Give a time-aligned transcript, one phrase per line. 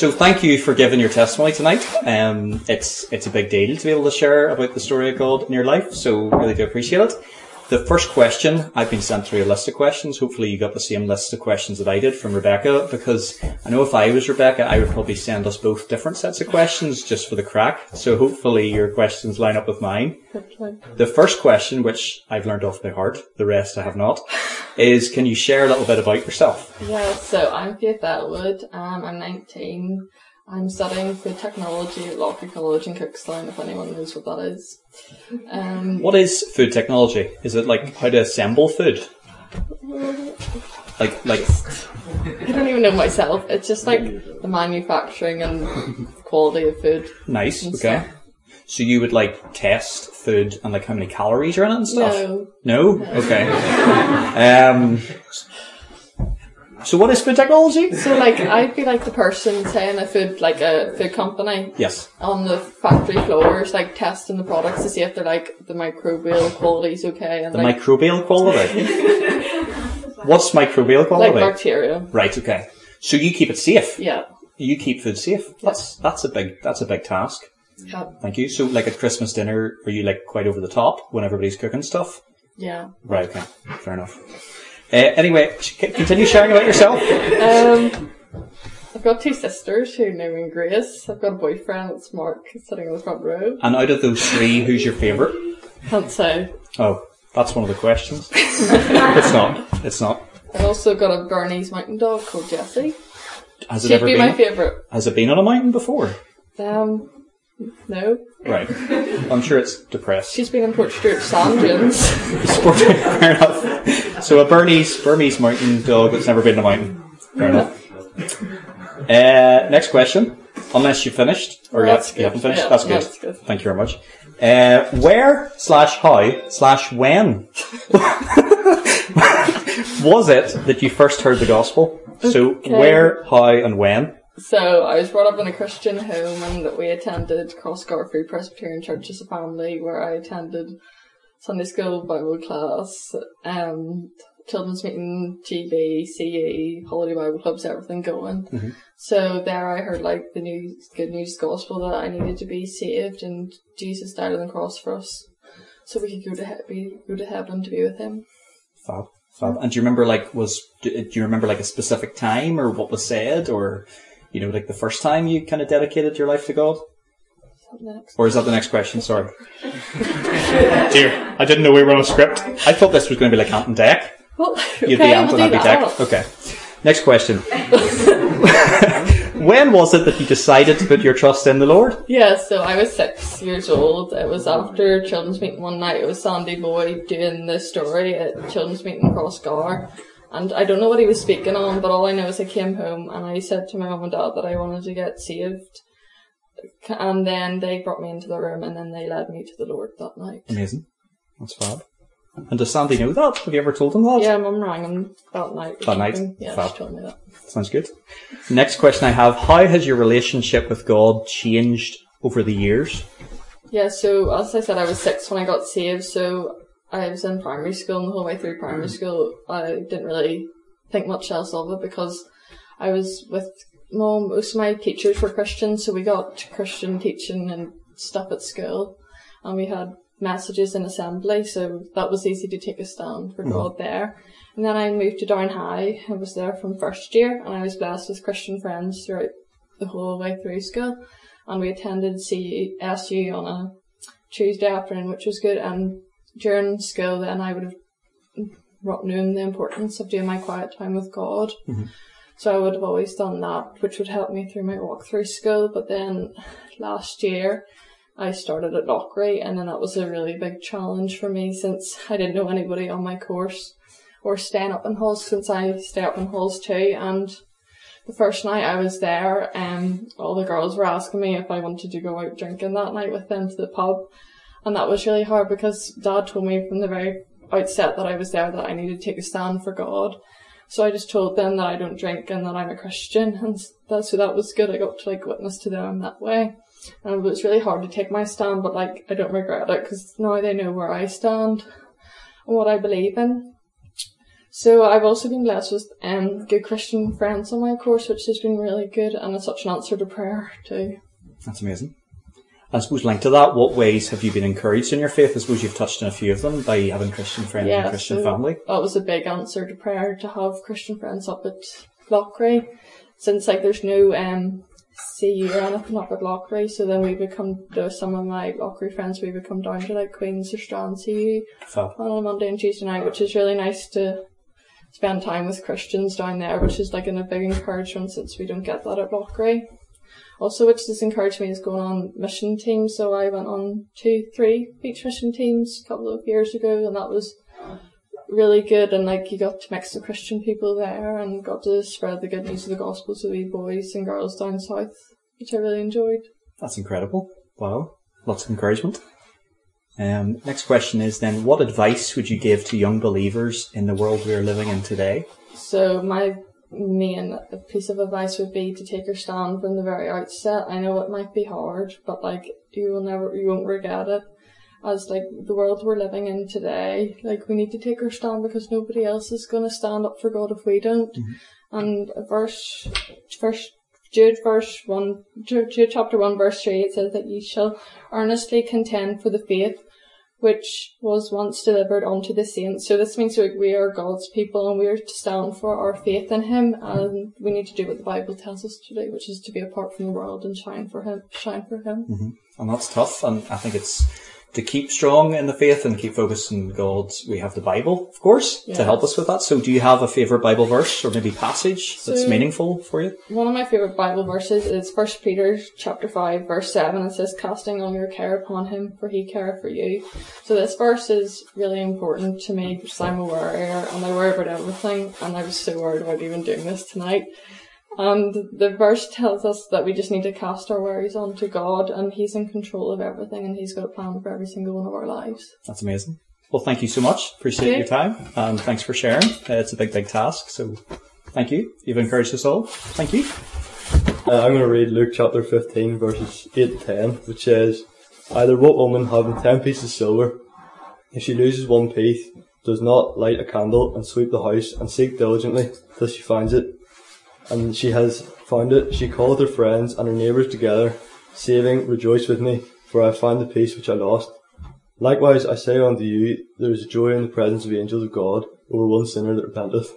[0.00, 1.86] So thank you for giving your testimony tonight.
[2.06, 5.18] Um, it's it's a big deal to be able to share about the story of
[5.18, 5.92] God in your life.
[5.92, 7.12] So really do appreciate it.
[7.70, 10.18] The first question, I've been sent through a list of questions.
[10.18, 13.70] Hopefully you got the same list of questions that I did from Rebecca, because I
[13.70, 17.04] know if I was Rebecca, I would probably send us both different sets of questions
[17.04, 17.78] just for the crack.
[17.94, 20.16] So hopefully your questions line up with mine.
[20.96, 24.18] The first question, which I've learned off by heart, the rest I have not,
[24.76, 26.76] is can you share a little bit about yourself?
[26.84, 28.64] Yeah, so I'm Faith Elwood.
[28.72, 30.08] Um, I'm 19.
[30.52, 34.80] I'm studying food technology at Loughry College in Cookstown, if anyone knows what that is.
[35.48, 37.30] Um, What is food technology?
[37.44, 39.06] Is it like how to assemble food?
[40.98, 41.46] Like, like,
[42.26, 43.48] I don't even know myself.
[43.48, 44.02] It's just like
[44.42, 47.08] the manufacturing and quality of food.
[47.28, 47.76] nice, okay.
[47.76, 48.08] stuff.
[48.66, 51.88] So you would like test food and like how many calories are in it and
[51.88, 52.12] stuff?
[52.14, 52.46] No.
[52.64, 53.04] No?
[53.04, 53.48] Okay.
[54.68, 55.00] um,
[56.84, 57.92] so what is food technology?
[57.94, 62.08] So like I'd be like the person saying a food like a food company Yes.
[62.20, 66.50] on the factory floors, like testing the products to see if they're like the microbial
[66.56, 68.84] quality's okay and The like, microbial quality.
[70.24, 71.30] What's microbial quality?
[71.30, 71.40] like quality?
[71.52, 71.98] bacteria.
[72.12, 72.68] right, okay.
[73.00, 73.98] So you keep it safe.
[73.98, 74.24] Yeah.
[74.58, 75.58] You keep food safe.
[75.62, 77.42] That's that's a big that's a big task.
[77.78, 78.04] Yeah.
[78.20, 78.48] Thank you.
[78.50, 81.82] So like at Christmas dinner, are you like quite over the top when everybody's cooking
[81.82, 82.20] stuff?
[82.58, 82.90] Yeah.
[83.04, 83.40] Right, okay.
[83.78, 84.20] Fair enough.
[84.92, 87.00] Uh, anyway, continue sharing about yourself.
[87.00, 88.10] Um,
[88.94, 91.08] I've got two sisters who know me Grace.
[91.08, 93.56] I've got a boyfriend that's Mark sitting in the front row.
[93.62, 95.34] And out of those three, who's your favourite?
[95.88, 96.52] Can't say.
[96.78, 98.28] Oh, that's one of the questions.
[98.34, 99.66] it's not.
[99.84, 100.22] It's not.
[100.54, 102.94] I've also got a Bernese mountain dog called Jessie.
[103.68, 104.20] Has it She'd ever be been?
[104.26, 104.72] my favourite.
[104.90, 106.14] Has it been on a mountain before?
[106.58, 107.08] Um,
[107.88, 108.18] no.
[108.44, 108.68] Right.
[109.30, 110.34] I'm sure it's depressed.
[110.34, 111.96] She's been in Portstewart sand dunes.
[112.50, 113.99] Sport- Fair enough.
[114.22, 117.02] So a Burmese Burmese mountain dog that's never been on a mountain.
[117.36, 117.76] Fair enough.
[119.08, 120.36] Uh, next question.
[120.74, 122.92] Unless you finished, or you, That's you haven't finished, Yeah, that's good.
[123.02, 123.36] that's good.
[123.38, 123.98] Thank you very much.
[124.40, 127.48] Uh, where slash how slash when
[130.04, 132.00] was it that you first heard the gospel?
[132.20, 132.70] So Okay.
[132.70, 134.14] where, how, and when?
[134.38, 138.24] So I was brought up in a Christian home and that we attended Cross Free
[138.24, 140.78] Presbyterian Church as a family where I attended
[141.40, 143.14] Sunday school, Bible class,
[143.44, 144.10] um,
[144.46, 148.46] children's meeting, GB, CE, holiday Bible clubs, everything going.
[148.96, 152.66] So there I heard like the new good news gospel that I needed to be
[152.66, 155.26] saved and Jesus died on the cross for us.
[155.86, 158.26] So we could go to he- be, go to heaven to be with him.
[158.86, 159.56] Fab, fab.
[159.62, 162.90] And do you remember like was do you remember like a specific time or what
[162.90, 163.86] was said or
[164.30, 166.78] you know like the first time you kind of dedicated your life to God?
[168.16, 169.00] Or is that the next question?
[169.00, 169.30] Sorry.
[169.62, 172.40] Dear, I didn't know we were on a script.
[172.66, 174.08] I thought this was going to be like Ant and Dec.
[174.38, 175.68] Well, You'd okay, be Ant we'll and I'd be.
[175.68, 176.00] Dec.
[176.00, 176.24] Okay.
[176.82, 177.38] Next question.
[179.40, 182.04] when was it that you decided to put your trust in the Lord?
[182.08, 184.12] Yeah, so I was six years old.
[184.12, 186.00] It was after children's meeting one night.
[186.00, 189.90] It was Sandy Boy doing the story at children's meeting Crossgar.
[190.32, 192.44] And I don't know what he was speaking on, but all I know is I
[192.44, 195.18] came home and I said to my mum and dad that I wanted to get
[195.18, 195.80] saved.
[196.88, 199.66] And then they brought me into the room and then they led me to the
[199.66, 200.42] Lord that night.
[200.48, 200.86] Amazing.
[201.38, 201.82] That's fab.
[202.36, 203.38] And does Sandy know that?
[203.38, 204.20] Have you ever told him that?
[204.22, 205.80] Yeah, mum rang him that night.
[205.80, 206.18] That night?
[206.38, 206.70] Yeah, Fab.
[206.70, 207.18] she told me that.
[207.48, 207.88] Sounds good.
[208.48, 213.04] Next question I have: How has your relationship with God changed over the years?
[213.70, 216.60] Yeah, so as I said, I was six when I got saved, so
[216.92, 218.90] I was in primary school, and the whole way through primary mm.
[218.90, 220.48] school, I didn't really
[220.90, 222.28] think much else of it because
[222.78, 223.48] I was with
[223.92, 228.96] Most of my teachers were Christian, so we got Christian teaching and stuff at school,
[229.42, 233.42] and we had messages in assembly, so that was easy to take a stand for
[233.42, 233.52] mm-hmm.
[233.52, 234.16] God there.
[234.56, 236.00] And then I moved to Down High.
[236.08, 239.30] I was there from first year, and I was blessed with Christian friends throughout
[239.78, 240.96] the whole way through school.
[241.46, 243.72] And we attended CSU on a
[244.30, 245.56] Tuesday afternoon, which was good.
[245.56, 246.02] And
[246.36, 247.74] during school, then I would have
[249.04, 251.52] known the importance of doing my quiet time with God.
[251.68, 251.86] Mm-hmm.
[252.40, 255.26] So I would have always done that, which would help me through my walk through
[255.26, 255.68] school.
[255.68, 256.32] But then
[256.78, 257.66] last year,
[258.16, 261.98] I started at Loughry, and then that was a really big challenge for me since
[262.08, 263.74] I didn't know anybody on my course
[264.22, 266.96] or staying up in halls since I stay up in halls too.
[266.98, 267.28] And
[268.06, 271.60] the first night I was there, um, all the girls were asking me if I
[271.60, 273.96] wanted to go out drinking that night with them to the pub.
[274.64, 278.16] And that was really hard because dad told me from the very outset that I
[278.16, 280.16] was there that I needed to take a stand for God.
[280.70, 283.40] So I just told them that I don't drink and that I'm a Christian.
[283.42, 283.58] And
[283.88, 284.70] that, so that was good.
[284.70, 286.54] I got to like witness to them that way.
[287.02, 289.82] And it was really hard to take my stand, but like I don't regret it
[289.82, 291.64] because now they know where I stand
[292.46, 293.54] and what I believe in.
[294.52, 298.38] So I've also been blessed with um, good Christian friends on my course, which has
[298.38, 300.98] been really good, and it's such an answer to prayer too.
[301.44, 301.96] That's amazing.
[302.72, 305.32] I suppose linked to that, what ways have you been encouraged in your faith?
[305.36, 308.18] I suppose you've touched on a few of them by having Christian friends and Christian
[308.18, 308.56] so family.
[308.68, 311.56] That was a big answer to prayer to have Christian friends up at
[312.10, 312.66] Loughry.
[313.16, 314.64] Since like there's no um
[315.18, 318.52] CU or anything up at Loughry, so then we would come to some of my
[318.52, 321.90] Loughry friends we would come down to like Queens or Strand CU Fab.
[321.98, 324.24] on a Monday and Tuesday night, which is really nice to
[324.92, 328.62] spend time with Christians down there, which is like a big encouragement since we don't
[328.62, 329.62] get that at Loughry.
[330.40, 332.96] Also, which has encouraged me is going on mission teams.
[332.96, 336.96] So I went on two, three beach mission teams a couple of years ago, and
[336.96, 337.34] that was
[338.30, 338.94] really good.
[338.94, 342.28] And like you got to mix the Christian people there, and got to spread the
[342.28, 344.94] good news of the gospel to the boys and girls down south,
[345.38, 346.22] which I really enjoyed.
[346.58, 347.28] That's incredible.
[347.58, 347.96] Wow.
[348.24, 349.00] Lots of encouragement.
[349.98, 353.94] Um, next question is then, what advice would you give to young believers in the
[353.94, 355.26] world we are living in today?
[355.54, 356.36] So my
[356.70, 357.38] main
[357.68, 360.64] piece of advice would be to take your stand from the very outset.
[360.68, 364.22] I know it might be hard, but like you will never, you won't regret it.
[364.82, 368.42] As like the world we're living in today, like we need to take our stand
[368.42, 371.14] because nobody else is going to stand up for God if we don't.
[371.14, 371.76] Mm-hmm.
[371.76, 372.88] And verse,
[373.40, 373.70] verse
[374.12, 377.80] Jude verse one, Jude, Jude chapter one verse three, it says that ye shall
[378.10, 379.76] earnestly contend for the faith
[380.40, 382.88] which was once delivered unto the saints.
[382.88, 385.94] So this means that we are God's people and we are to stand for our
[385.94, 389.12] faith in Him and we need to do what the Bible tells us to do,
[389.12, 392.06] which is to be apart from the world and shine for Him, shine for Him.
[392.08, 392.30] Mm-hmm.
[392.58, 393.22] And that's tough.
[393.22, 394.06] And I think it's
[394.54, 397.12] to keep strong in the faith and keep focused on God.
[397.28, 398.78] We have the Bible, of course, Yes.
[398.78, 399.42] to help us with that.
[399.42, 403.16] So do you have a favourite Bible verse or maybe passage that's meaningful for you?
[403.28, 407.06] One of my favorite Bible verses is First Peter chapter five verse seven.
[407.06, 410.04] It says, "Casting all your care upon Him, for He careth for you."
[410.44, 414.30] So this verse is really important to me because I'm a worrier and I worry
[414.34, 417.24] about everything, and I was so worried about even doing this tonight.
[418.00, 421.90] And the verse tells us that we just need to cast our worries onto God,
[421.90, 424.86] and He's in control of everything, and He's got a plan for every single one
[424.86, 425.44] of our lives.
[425.66, 426.18] That's amazing.
[426.50, 427.32] Well, thank you so much.
[427.38, 427.78] Appreciate Okay.
[427.78, 429.24] your time and thanks for sharing.
[429.48, 430.48] Uh, it's a big, big task.
[430.48, 430.76] So
[431.28, 431.74] thank you.
[431.84, 432.64] You've encouraged us all.
[432.64, 433.24] Thank you.
[434.26, 437.82] Uh, I'm going to read Luke chapter 15, verses 8 to 10, which says,
[438.34, 440.38] Either what woman having ten pieces of silver,
[441.12, 442.28] if she loses one piece,
[442.64, 446.52] does not light a candle and sweep the house and seek diligently till she finds
[446.52, 446.66] it?
[447.50, 450.94] And she has found it, she called her friends and her neighbours together,
[451.34, 454.30] saying, Rejoice with me, for I have found the peace which I lost.
[454.98, 458.12] Likewise, I say unto you, there is joy in the presence of the angels of
[458.12, 459.96] God over one sinner that repenteth.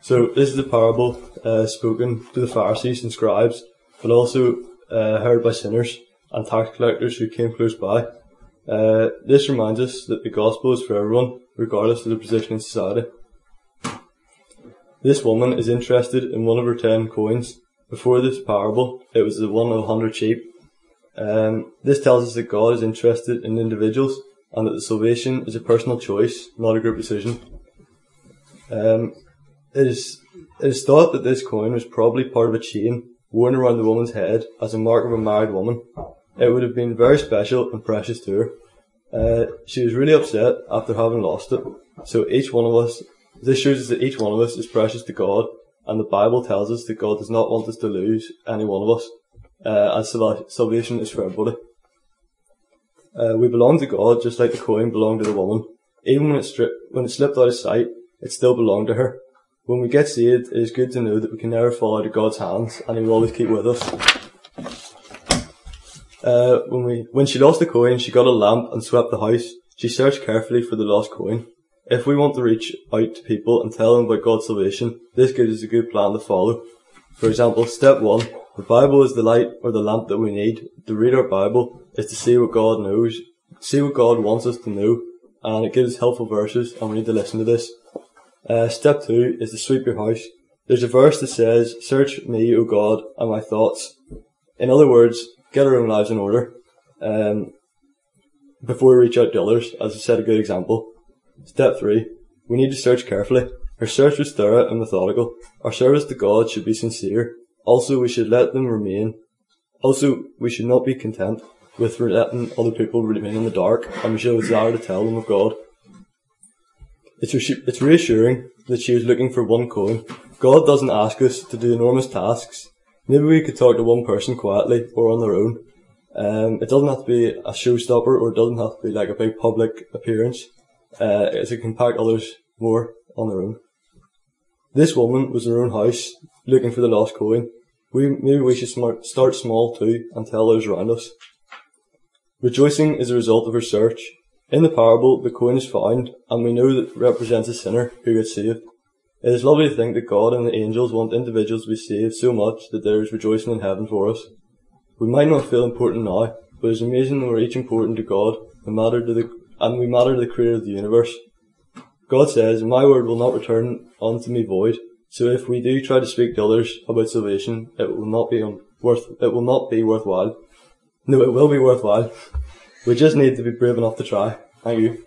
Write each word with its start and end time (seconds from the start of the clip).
So 0.00 0.28
this 0.28 0.50
is 0.50 0.58
a 0.58 0.62
parable 0.62 1.20
uh, 1.44 1.66
spoken 1.66 2.24
to 2.32 2.40
the 2.40 2.46
Pharisees 2.46 3.02
and 3.02 3.12
scribes, 3.12 3.64
but 4.00 4.10
also 4.10 4.56
uh, 4.90 5.20
heard 5.20 5.42
by 5.42 5.52
sinners 5.52 5.98
and 6.30 6.46
tax 6.46 6.76
collectors 6.76 7.16
who 7.16 7.28
came 7.28 7.54
close 7.54 7.74
by. 7.74 8.06
Uh, 8.68 9.08
this 9.24 9.48
reminds 9.48 9.80
us 9.80 10.04
that 10.06 10.22
the 10.22 10.30
gospel 10.30 10.72
is 10.72 10.82
for 10.82 10.96
everyone, 10.96 11.40
regardless 11.56 12.00
of 12.00 12.10
their 12.10 12.18
position 12.18 12.54
in 12.54 12.60
society. 12.60 13.08
This 15.02 15.24
woman 15.24 15.58
is 15.58 15.68
interested 15.68 16.24
in 16.24 16.44
one 16.44 16.58
of 16.58 16.66
her 16.66 16.74
ten 16.74 17.08
coins. 17.08 17.60
Before 17.88 18.20
this 18.20 18.42
parable, 18.42 19.02
it 19.14 19.22
was 19.22 19.38
the 19.38 19.48
one 19.48 19.72
of 19.72 19.78
a 19.78 19.86
hundred 19.86 20.14
sheep. 20.16 20.42
Um, 21.16 21.72
this 21.82 22.00
tells 22.00 22.28
us 22.28 22.34
that 22.34 22.50
God 22.50 22.74
is 22.74 22.82
interested 22.82 23.44
in 23.44 23.58
individuals 23.58 24.20
and 24.52 24.66
that 24.66 24.72
the 24.72 24.80
salvation 24.80 25.44
is 25.46 25.54
a 25.54 25.60
personal 25.60 25.98
choice, 25.98 26.48
not 26.58 26.76
a 26.76 26.80
group 26.80 26.96
decision. 26.96 27.40
Um, 28.70 29.14
it 29.74 29.86
is, 29.86 30.20
it 30.60 30.68
is 30.68 30.84
thought 30.84 31.12
that 31.12 31.24
this 31.24 31.46
coin 31.46 31.72
was 31.72 31.84
probably 31.84 32.24
part 32.24 32.48
of 32.48 32.54
a 32.54 32.58
chain 32.58 33.14
worn 33.30 33.54
around 33.54 33.78
the 33.78 33.84
woman's 33.84 34.12
head 34.12 34.44
as 34.60 34.74
a 34.74 34.78
mark 34.78 35.06
of 35.06 35.12
a 35.12 35.18
married 35.18 35.50
woman. 35.50 35.82
It 36.38 36.50
would 36.50 36.62
have 36.62 36.74
been 36.74 36.96
very 36.96 37.18
special 37.18 37.70
and 37.72 37.84
precious 37.84 38.20
to 38.24 38.32
her. 38.32 38.50
Uh, 39.12 39.46
she 39.66 39.84
was 39.84 39.94
really 39.94 40.12
upset 40.12 40.56
after 40.70 40.94
having 40.94 41.22
lost 41.22 41.52
it. 41.52 41.60
So 42.04 42.28
each 42.28 42.52
one 42.52 42.64
of 42.64 42.74
us, 42.74 43.02
this 43.42 43.58
shows 43.58 43.80
us 43.80 43.88
that 43.88 44.02
each 44.02 44.18
one 44.18 44.32
of 44.32 44.40
us 44.40 44.56
is 44.56 44.66
precious 44.66 45.02
to 45.04 45.12
God, 45.12 45.46
and 45.86 45.98
the 45.98 46.04
Bible 46.04 46.44
tells 46.44 46.70
us 46.70 46.84
that 46.84 46.98
God 46.98 47.18
does 47.18 47.30
not 47.30 47.50
want 47.50 47.68
us 47.68 47.76
to 47.78 47.86
lose 47.86 48.32
any 48.46 48.64
one 48.64 48.82
of 48.82 48.96
us, 48.96 49.08
uh, 49.64 49.98
as 49.98 50.10
salvation 50.52 51.00
is 51.00 51.10
for 51.10 51.24
everybody. 51.24 51.56
Uh, 53.18 53.36
we 53.36 53.48
belong 53.48 53.78
to 53.80 53.86
God 53.86 54.22
just 54.22 54.38
like 54.38 54.52
the 54.52 54.58
coin 54.58 54.90
belonged 54.90 55.20
to 55.20 55.30
the 55.30 55.36
woman. 55.36 55.66
Even 56.04 56.28
when 56.28 56.38
it, 56.38 56.44
stri- 56.44 56.70
when 56.90 57.04
it 57.04 57.10
slipped 57.10 57.36
out 57.36 57.48
of 57.48 57.54
sight, 57.54 57.88
it 58.20 58.32
still 58.32 58.54
belonged 58.54 58.86
to 58.88 58.94
her. 58.94 59.18
When 59.64 59.80
we 59.80 59.88
get 59.88 60.08
saved, 60.08 60.52
it 60.52 60.58
is 60.58 60.70
good 60.70 60.92
to 60.92 61.02
know 61.02 61.18
that 61.18 61.32
we 61.32 61.38
can 61.38 61.50
never 61.50 61.70
fall 61.70 61.98
out 61.98 62.06
of 62.06 62.12
God's 62.12 62.38
hands 62.38 62.80
and 62.86 62.96
He 62.96 63.04
will 63.04 63.12
always 63.12 63.32
keep 63.32 63.48
with 63.48 63.66
us. 63.66 63.82
Uh, 66.22 66.60
when 66.68 66.84
we, 66.84 67.06
when 67.12 67.26
she 67.26 67.38
lost 67.38 67.60
the 67.60 67.66
coin, 67.66 67.98
she 67.98 68.10
got 68.10 68.26
a 68.26 68.30
lamp 68.30 68.72
and 68.72 68.82
swept 68.82 69.10
the 69.10 69.20
house. 69.20 69.52
She 69.76 69.88
searched 69.88 70.24
carefully 70.24 70.62
for 70.62 70.76
the 70.76 70.84
lost 70.84 71.10
coin. 71.10 71.46
If 71.90 72.06
we 72.06 72.16
want 72.16 72.34
to 72.34 72.42
reach 72.42 72.76
out 72.92 73.14
to 73.14 73.22
people 73.22 73.62
and 73.62 73.72
tell 73.72 73.96
them 73.96 74.04
about 74.04 74.22
God's 74.22 74.46
salvation, 74.46 75.00
this 75.14 75.32
good 75.32 75.48
is 75.48 75.62
a 75.62 75.66
good 75.66 75.90
plan 75.90 76.12
to 76.12 76.18
follow. 76.18 76.62
For 77.14 77.28
example, 77.28 77.64
step 77.64 78.00
one, 78.02 78.28
the 78.58 78.62
Bible 78.62 79.02
is 79.02 79.14
the 79.14 79.22
light 79.22 79.48
or 79.62 79.72
the 79.72 79.80
lamp 79.80 80.08
that 80.08 80.18
we 80.18 80.30
need. 80.30 80.68
To 80.86 80.94
read 80.94 81.14
our 81.14 81.26
Bible 81.26 81.80
is 81.94 82.06
to 82.06 82.14
see 82.14 82.36
what 82.36 82.52
God 82.52 82.80
knows, 82.80 83.18
see 83.60 83.80
what 83.80 83.94
God 83.94 84.18
wants 84.18 84.44
us 84.44 84.58
to 84.58 84.70
know, 84.70 85.00
and 85.42 85.64
it 85.64 85.72
gives 85.72 85.96
helpful 85.96 86.26
verses, 86.26 86.74
and 86.74 86.90
we 86.90 86.96
need 86.96 87.06
to 87.06 87.12
listen 87.14 87.38
to 87.38 87.44
this. 87.46 87.72
Uh, 88.46 88.68
step 88.68 89.02
two 89.02 89.38
is 89.40 89.52
to 89.52 89.58
sweep 89.58 89.86
your 89.86 89.96
house. 89.96 90.22
There's 90.66 90.82
a 90.82 90.88
verse 90.88 91.20
that 91.20 91.28
says, 91.28 91.74
Search 91.80 92.20
me, 92.26 92.54
O 92.54 92.64
God, 92.64 93.02
and 93.16 93.30
my 93.30 93.40
thoughts. 93.40 93.94
In 94.58 94.68
other 94.68 94.86
words, 94.86 95.26
get 95.52 95.66
our 95.66 95.76
own 95.76 95.88
lives 95.88 96.10
in 96.10 96.18
order. 96.18 96.52
Um, 97.00 97.54
before 98.62 98.90
we 98.90 99.06
reach 99.06 99.16
out 99.16 99.32
to 99.32 99.42
others, 99.42 99.72
as 99.80 99.94
I 99.94 99.98
said, 99.98 100.18
a 100.18 100.22
good 100.22 100.38
example. 100.38 100.92
Step 101.44 101.78
three, 101.78 102.06
we 102.48 102.56
need 102.56 102.70
to 102.70 102.76
search 102.76 103.06
carefully. 103.06 103.48
Our 103.80 103.86
search 103.86 104.18
was 104.18 104.32
thorough 104.32 104.68
and 104.68 104.80
methodical. 104.80 105.34
Our 105.62 105.72
service 105.72 106.04
to 106.06 106.14
God 106.14 106.50
should 106.50 106.64
be 106.64 106.74
sincere. 106.74 107.34
Also, 107.64 108.00
we 108.00 108.08
should 108.08 108.28
let 108.28 108.52
them 108.52 108.66
remain. 108.66 109.14
Also, 109.82 110.24
we 110.40 110.50
should 110.50 110.66
not 110.66 110.84
be 110.84 110.94
content 110.94 111.40
with 111.78 112.00
letting 112.00 112.50
other 112.58 112.72
people 112.72 113.04
remain 113.04 113.36
in 113.36 113.44
the 113.44 113.50
dark, 113.50 113.88
and 114.02 114.14
we 114.14 114.18
should 114.18 114.40
desire 114.40 114.72
to 114.72 114.78
tell 114.78 115.04
them 115.04 115.16
of 115.16 115.26
God. 115.26 115.54
It's, 117.20 117.34
reassu- 117.34 117.66
it's 117.68 117.82
reassuring 117.82 118.50
that 118.66 118.80
she 118.80 118.94
was 118.94 119.04
looking 119.04 119.32
for 119.32 119.44
one 119.44 119.68
coin. 119.68 120.04
God 120.40 120.66
doesn't 120.66 120.90
ask 120.90 121.20
us 121.22 121.42
to 121.44 121.56
do 121.56 121.72
enormous 121.72 122.08
tasks. 122.08 122.68
Maybe 123.06 123.24
we 123.24 123.42
could 123.42 123.56
talk 123.56 123.76
to 123.76 123.82
one 123.82 124.04
person 124.04 124.36
quietly 124.36 124.88
or 124.94 125.10
on 125.10 125.20
their 125.20 125.34
own. 125.34 125.58
Um, 126.14 126.62
it 126.62 126.68
doesn't 126.68 126.88
have 126.88 127.04
to 127.04 127.04
be 127.04 127.26
a 127.26 127.52
showstopper 127.52 128.20
or 128.20 128.30
it 128.30 128.36
doesn't 128.36 128.58
have 128.58 128.80
to 128.80 128.88
be 128.88 128.90
like 128.90 129.08
a 129.08 129.14
big 129.14 129.38
public 129.38 129.86
appearance. 129.94 130.44
Uh, 131.00 131.28
as 131.32 131.52
it 131.52 131.58
can 131.58 131.70
impact 131.70 131.98
others 131.98 132.34
more, 132.58 132.94
on 133.16 133.28
their 133.28 133.42
own. 133.42 133.56
This 134.74 134.96
woman 134.96 135.32
was 135.32 135.46
in 135.46 135.52
her 135.52 135.62
own 135.62 135.70
house 135.70 136.12
looking 136.46 136.72
for 136.72 136.80
the 136.80 136.88
lost 136.88 137.14
coin. 137.14 137.48
We, 137.92 138.10
maybe 138.10 138.40
we 138.40 138.54
should 138.54 138.68
smart, 138.68 139.04
start 139.04 139.34
small 139.34 139.76
too 139.76 140.08
and 140.14 140.26
tell 140.26 140.46
those 140.46 140.66
around 140.66 140.90
us. 140.90 141.10
Rejoicing 142.40 142.94
is 142.96 143.10
a 143.10 143.16
result 143.16 143.48
of 143.48 143.54
her 143.54 143.60
search. 143.60 144.00
In 144.50 144.62
the 144.62 144.70
parable, 144.70 145.20
the 145.20 145.30
coin 145.30 145.58
is 145.58 145.66
found, 145.66 146.10
and 146.30 146.42
we 146.42 146.52
know 146.52 146.72
that 146.72 146.90
it 146.90 146.96
represents 146.96 147.48
a 147.48 147.54
sinner 147.54 147.92
who 148.04 148.14
gets 148.14 148.34
saved. 148.34 148.60
It 149.20 149.32
is 149.32 149.44
lovely 149.44 149.68
to 149.68 149.74
think 149.74 149.94
that 149.94 150.08
God 150.08 150.32
and 150.32 150.46
the 150.46 150.54
angels 150.54 150.92
want 150.92 151.12
individuals 151.12 151.64
to 151.64 151.70
be 151.70 151.76
saved 151.76 152.14
so 152.14 152.32
much 152.32 152.62
that 152.70 152.84
there 152.84 153.02
is 153.02 153.12
rejoicing 153.12 153.52
in 153.52 153.60
heaven 153.60 153.86
for 153.86 154.08
us. 154.08 154.20
We 154.98 155.08
might 155.08 155.28
not 155.28 155.46
feel 155.46 155.64
important 155.64 156.04
now, 156.04 156.36
but 156.60 156.68
it's 156.68 156.80
amazing 156.80 157.20
that 157.20 157.26
we're 157.26 157.40
each 157.40 157.56
important 157.56 157.96
to 157.96 158.02
God, 158.02 158.36
and 158.64 158.76
matter 158.76 159.04
to 159.04 159.12
the, 159.12 159.30
and 159.60 159.78
we 159.78 159.86
matter 159.86 160.14
to 160.14 160.20
the 160.20 160.26
Creator 160.26 160.56
of 160.56 160.64
the 160.64 160.70
universe. 160.70 161.14
God 162.08 162.30
says, 162.30 162.62
"My 162.62 162.84
word 162.86 163.06
will 163.06 163.18
not 163.18 163.34
return 163.34 163.86
unto 164.00 164.30
me 164.30 164.42
void." 164.44 164.78
So 165.10 165.26
if 165.26 165.48
we 165.48 165.60
do 165.60 165.80
try 165.80 166.00
to 166.00 166.06
speak 166.06 166.34
to 166.34 166.44
others 166.44 166.78
about 166.88 167.08
salvation, 167.08 167.70
it 167.78 167.96
will 167.96 168.06
not 168.06 168.30
be 168.30 168.42
worth. 168.82 169.06
It 169.20 169.32
will 169.32 169.42
not 169.42 169.70
be 169.70 169.82
worthwhile. 169.82 170.36
No, 171.06 171.22
it 171.22 171.32
will 171.32 171.48
be 171.48 171.58
worthwhile. 171.58 172.12
We 172.86 172.94
just 172.94 173.16
need 173.16 173.36
to 173.36 173.42
be 173.42 173.50
brave 173.50 173.78
enough 173.78 173.96
to 173.96 174.04
try. 174.04 174.36
Thank 174.62 174.80
you. 174.80 175.04